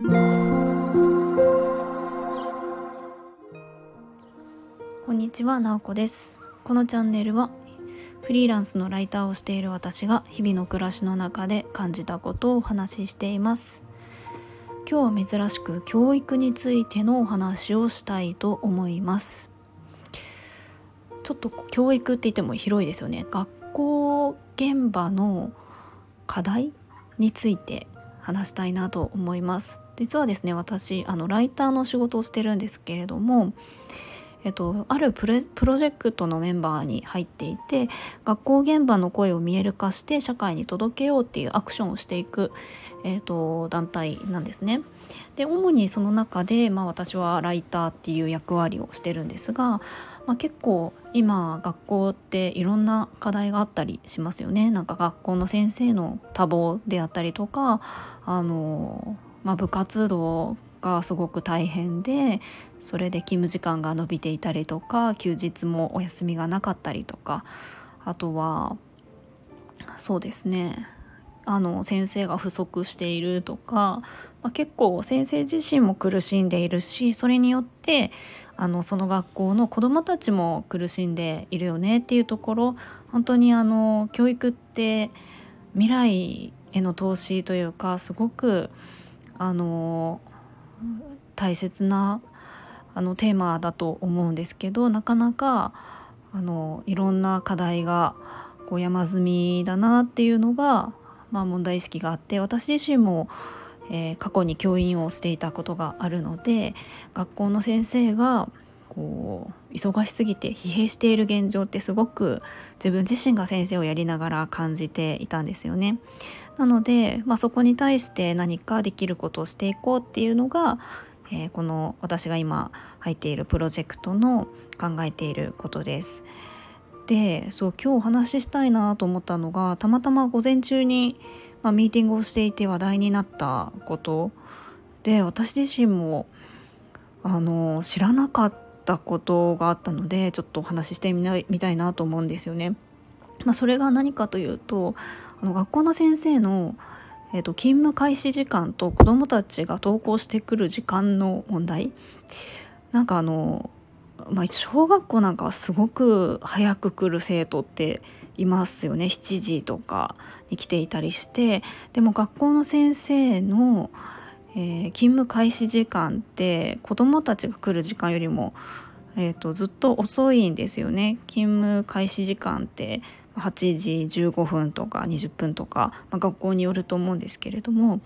[0.00, 0.06] こ
[5.10, 6.38] んにちは、なおこです。
[6.62, 7.50] このチャンネルは
[8.22, 13.82] フリーランスのライターをしている私が日々の暮らしの中で感じたことをお話ししています。
[14.88, 19.50] 今日は珍しく教育についてのお話をしたいと思います。
[21.24, 23.26] ちょっと教育って言っても広いですよね。
[23.28, 25.50] 学校現場の
[26.28, 26.72] 課題
[27.18, 27.88] について
[28.20, 29.80] 話したいなと思います。
[29.98, 33.52] 実はですね私あのライターの仕事をしてるんですけれども
[34.44, 37.88] えっと、あるプロジェクトのメンバーに入っていて
[38.24, 42.52] 学校現場の声を見える化して社会に届けようっていうアクションをしていく、
[43.04, 44.80] えっと、団体なんですね。
[45.36, 49.80] で主にその中で、まあ、私はライターっていう役割をしてるんですが、
[50.26, 54.70] まあ、結構今学校っていろんな課題があったりしますよね。
[54.70, 57.80] なんか学校の先生の多忙であったりとか
[58.24, 59.16] あの、
[59.48, 62.42] まあ、部活動がすごく大変で
[62.80, 67.46] それで勤務時間が延びていたりとか休日もお休みがなかったりとか
[68.04, 68.76] あとは
[69.96, 70.86] そうですね。
[71.46, 74.02] あの先生が不足しているとか、
[74.42, 78.12] まあ、結構先生自身も苦しんでいるしそれによって
[78.58, 82.76] あのその学校の子どもたちも苦しんでいるよねっていうところ
[83.10, 85.10] 本当にあの教育って
[85.72, 88.68] 未来への投資というかすごく
[89.38, 90.20] あの
[91.36, 92.20] 大切な
[92.94, 95.72] あのテーマだと思うんですけどなかなか
[96.32, 98.14] あのいろんな課題が
[98.68, 100.92] こう山積みだなっていうのが
[101.30, 103.28] まあ、問題意識があって私自身も、
[103.90, 106.74] えー、過去に教員をしていたことがあるので
[107.14, 108.48] 学校の先生が
[108.88, 112.42] こう忙しすぎて疲弊している現状ってすごく
[112.76, 115.98] 自分自身が先生をやりながら感じていたんですよね。
[116.58, 120.78] なので、まあ、そこに対して何かできることをしていこうっていうのが、
[121.30, 126.24] えー、この私が今入っているプロジェクトの考えていることです。
[127.06, 131.18] でそう今日お話ししたいなと思ったのがたまたま午前中に、
[131.62, 134.30] まあ、ミーティングをしていて話題になったこと
[135.04, 136.26] で私自身も
[137.22, 142.76] あの知らなかったことがあったのでちょっとお話ししてみたいなと思うんですよね。
[143.44, 144.94] まあ、それが何かというと
[145.40, 146.74] あの学校の先生の、
[147.32, 151.92] えーと勤務開始時間と子どもたちが登校してくる時間の問題。
[152.92, 153.70] なんかあの
[154.30, 158.02] まあ、小学校なんかはすごく早く来る生徒って
[158.36, 159.06] いますよね。
[159.06, 160.16] 7時とか
[160.50, 161.62] に来ていたりして。
[161.92, 163.90] でも学校の先生の、
[164.54, 168.54] えー、勤務開始時間って子どもたちが来る時間よりも、
[169.16, 171.18] えーと、ずっと遅いんですよね。
[171.26, 173.02] 勤務開始時間って。
[173.38, 173.78] 8
[174.08, 178.00] 時15分とか20分とか、まあ、学校によると思うんですけれどもやっ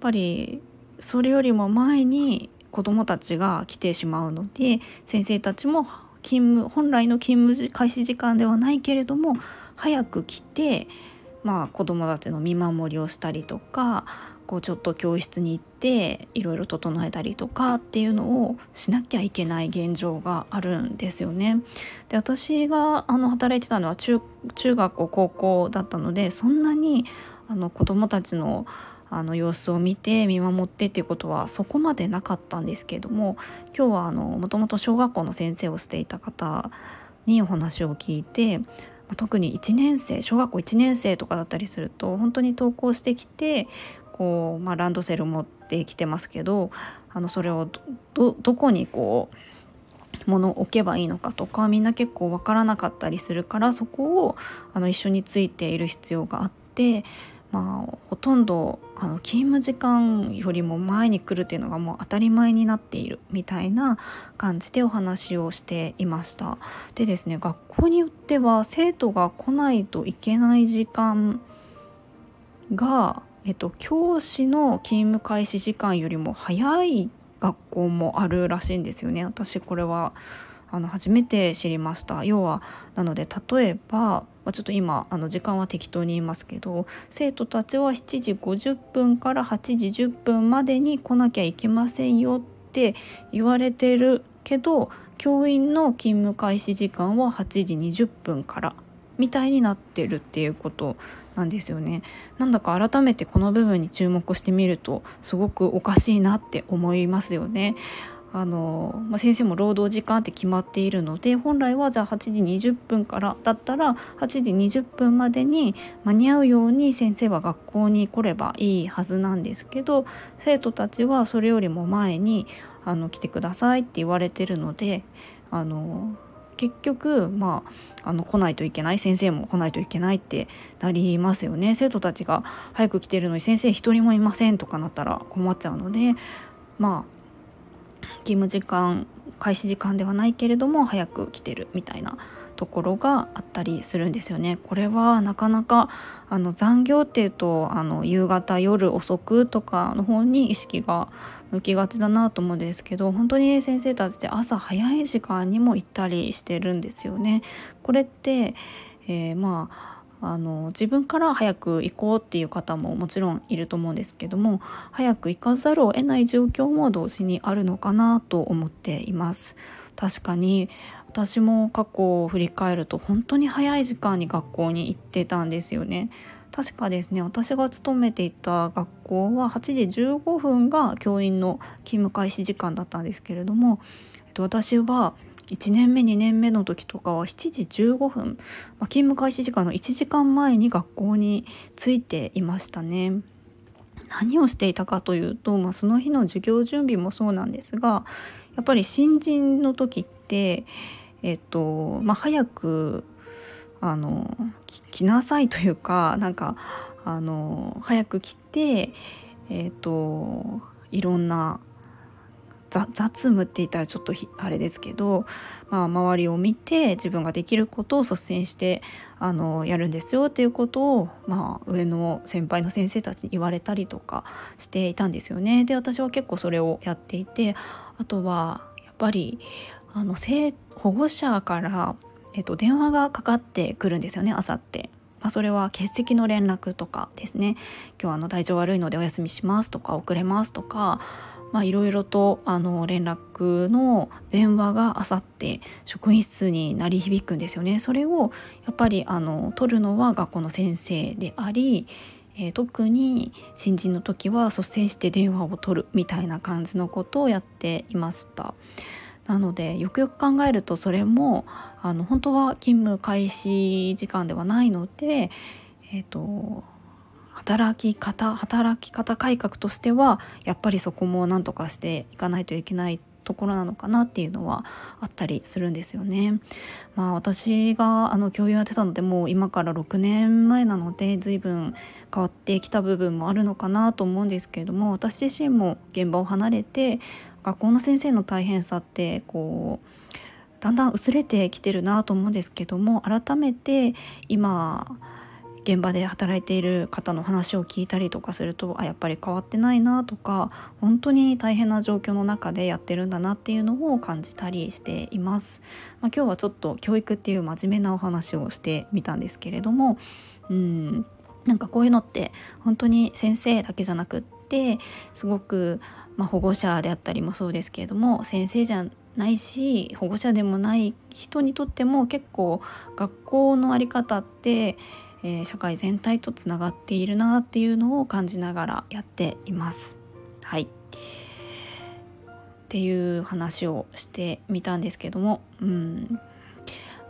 [0.00, 0.62] ぱり
[0.98, 5.86] それよりも前に子どもたちが来てしまうので先生たちも
[6.22, 9.36] 勤務本来の勤務開始時間ではないけれども
[9.76, 10.88] 早く来て、
[11.44, 14.04] まあ、子どもたちの見守りをしたりとか
[14.46, 21.60] こうちょっと教室に行っていろいろ整えたりとかっていうのをしなきゃいけない現状があるんですよね。
[22.08, 24.20] で私があの働いてたのは中
[24.54, 27.04] 学校高校だったのでそんなに
[27.48, 28.66] あの子どもたちの
[29.08, 33.36] あの様子を見て見守ってっていうことはそこまでなかったんですけれども
[33.76, 36.70] 今日はもともと小学校の先生をしていた方
[37.24, 38.60] にお話を聞いて
[39.16, 43.68] 特に1年生小学校1年生とかだったりすると本当に登校してきて
[44.18, 46.70] こう、まあ、ランドセル持ってきてますけど
[47.12, 47.68] あのそれを
[48.14, 49.28] どこにこ
[50.26, 54.36] う物を置けばいいのかとかみんな結構分からなかったりするからそこを
[54.72, 57.04] あの一緒についている必要があって
[57.52, 63.98] まあ、ほとんどあの勤務時間よりも前に来るっていうのがもう当たり前になっているみたいな
[64.36, 66.58] 感じでお話をしていました。
[66.94, 71.40] でですね学校によっては生徒が来ないといけない時間
[72.74, 79.24] が、えっと、教師の勤務開始時間よりも早い学校もあるらしいんですよね。
[79.24, 80.12] 私これは
[80.68, 82.24] あの初めて知りました。
[82.24, 82.60] 要は
[82.96, 92.96] なので例えば、ま、ちょっと今あの時間は適当に言いますけど生徒たちは7時50分から8時10分までに来なきゃいけませんよって
[93.30, 98.74] 言われてるけど教員の勤務開始時間は8時20分から
[99.18, 100.96] みたいになってるっていうこと
[101.34, 102.02] なんですよね。
[102.38, 107.74] なんだか改めてこの部分に注目してみるとすごくおかしいなって思いますよね。
[108.32, 112.30] あの、まあ、先生も労働時間って決まっているので本来はじゃあ8時
[112.70, 115.74] 20分からだったら8時20分までに
[116.04, 120.04] 間に合うように先生は学校に来ればいいはずなんですけど
[120.38, 122.46] 生徒たちはそれよりも前に
[122.84, 125.02] あの来てくださいって言われてるので
[125.50, 126.16] あの
[126.56, 127.62] 結局ま
[128.02, 130.48] ああの来ないといけない先生も来ないといけないって
[130.80, 136.14] なりますよね生徒たちが早く来てるのに先生一人もいませんとかなったら困っちゃうので
[136.78, 139.06] まあ勤務時間
[139.38, 142.16] 開始時間ではないけれども早く来てるみたいな
[142.56, 144.58] ところがあったりするんですよね。
[144.64, 145.90] これはなかなか
[146.28, 151.08] あの残業っていうとあの夕方夜遅くとかの方に意識が
[151.50, 157.42] 向きがちだなと思うんですけど本当に先生たちって朝早い時間にも行ったりしてるんですよね。
[157.82, 158.54] これって、
[159.06, 164.60] えー、まああの自分から早く行こうっていう方ももちろんいると思うんですけども
[164.90, 169.56] 早く行かざるを得ない状況も同時にあるのかなと思っています
[169.94, 170.70] 確かに
[171.08, 176.10] 私も過去を振り返ると本当に早い時間に学校に行ってたんですよね
[176.56, 183.78] 確かですね私が勤めていた学校は8時15分が教員の勤務開始時間だったんですけれども、
[184.26, 185.12] えっと、私は
[185.48, 188.38] 1年目2年目の時とかは7時15分、
[188.78, 191.44] まあ、勤務開始時間の1時間前に学校に
[191.76, 193.20] 着いていましたね。
[194.08, 198.06] 何をしていたかというと、まあ、その日の授業準備もそうなんですが
[198.54, 200.64] やっぱり新人の時って
[201.22, 203.04] えっとまあ早く
[203.80, 204.36] あの
[204.90, 206.56] 来なさいというかなんか
[207.04, 208.92] あの早く来て
[209.50, 211.60] えっといろんな
[212.70, 215.24] 雑務って言ったらちょっとあれですけど、
[215.70, 218.82] まあ、周りを見て自分ができることを率先して
[219.18, 224.24] あのやるんですよっていうことを、まあ、上の先輩の先生たちに言われたりとか
[224.58, 225.64] していたんですよね。
[225.64, 227.54] で私は結構それをやっていて
[227.98, 229.38] あとはやっぱり
[229.94, 230.14] あの
[230.74, 231.96] 保護者から、
[232.36, 234.90] えっと、電話がかかってくるんですよね朝って。
[235.20, 237.56] まあ、それは欠席の連絡とかですね
[238.00, 241.00] 今日あの体調悪いのでお休みしますとか遅れますとか、
[241.64, 247.80] いろいろとあの連絡の電話があさって職員室に鳴り響くんですよね。
[247.80, 248.30] それを
[248.66, 251.86] やっぱりあの取るのは学校の先生であり、
[252.36, 258.54] えー、特に新人の時は率先して電話を取るみたいな感じのことをやっていました。
[259.26, 261.44] なのでよくよく考えるとそれも
[261.82, 265.30] あの本当は勤務開始時間ではないので、
[265.92, 266.64] えーと
[267.36, 274.64] 働き方働き方改革としてはやっぱりそこも何とかしていかないといけないところなのかなっていうのは
[275.00, 276.40] あったりするんですよね。
[276.94, 281.74] まあ私があの教員やってたのでもう今から6年前なので随分
[282.14, 287.00] 変わってきた部分もあるのかなと思うんですけれども私自身も現場を離れて
[287.46, 289.86] 学校の先生の大変さってこう
[290.58, 293.94] だんだん薄れてきてるなと思うんですけども改めて
[294.26, 294.98] 今
[295.62, 300.50] 現場で働いている方の話を聞いたりとかするとあやっぱり変わってないなとか
[300.80, 305.62] 本当に大変な状況の中でやってるんだなっていうのを感じたりしています。
[306.00, 309.98] まあ、今日はちょっと教育っていう真面目なお話をしてみたんですけれども
[310.50, 311.06] うん
[311.46, 314.78] なんかこういうのって本当に先生だけじゃなくって
[315.14, 315.80] すごく、
[316.16, 318.84] まあ、保護者であったりもそうですけれども先生じゃ
[319.16, 322.60] ないし保護者でもない人にとっても結構
[322.96, 324.76] 学校の在り方って
[325.22, 329.96] えー、社会全体とつながっているなっていうのを感じながらやっています。
[330.44, 330.68] はいっ
[332.68, 336.20] ていう話をしてみたんですけども、うん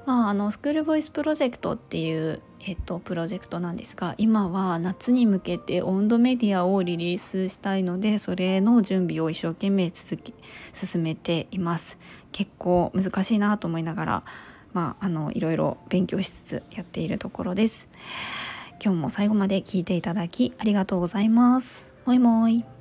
[0.06, 10.34] まあ、あのスクールボイスプロジェクトっていう、えっと、プロジェクトなんですが今は夏に向けて温度メディアをリリースしたいのでそれの準備を一生懸命続き
[10.72, 11.98] 進めています
[12.30, 14.22] 結構難しいなと思いながら
[14.76, 17.88] まあ、あのいろいろ勉強しつつやっているところです。
[18.84, 21.94] 今日も最後まで聞いていただきありがとうございます。
[22.04, 22.75] もいもい。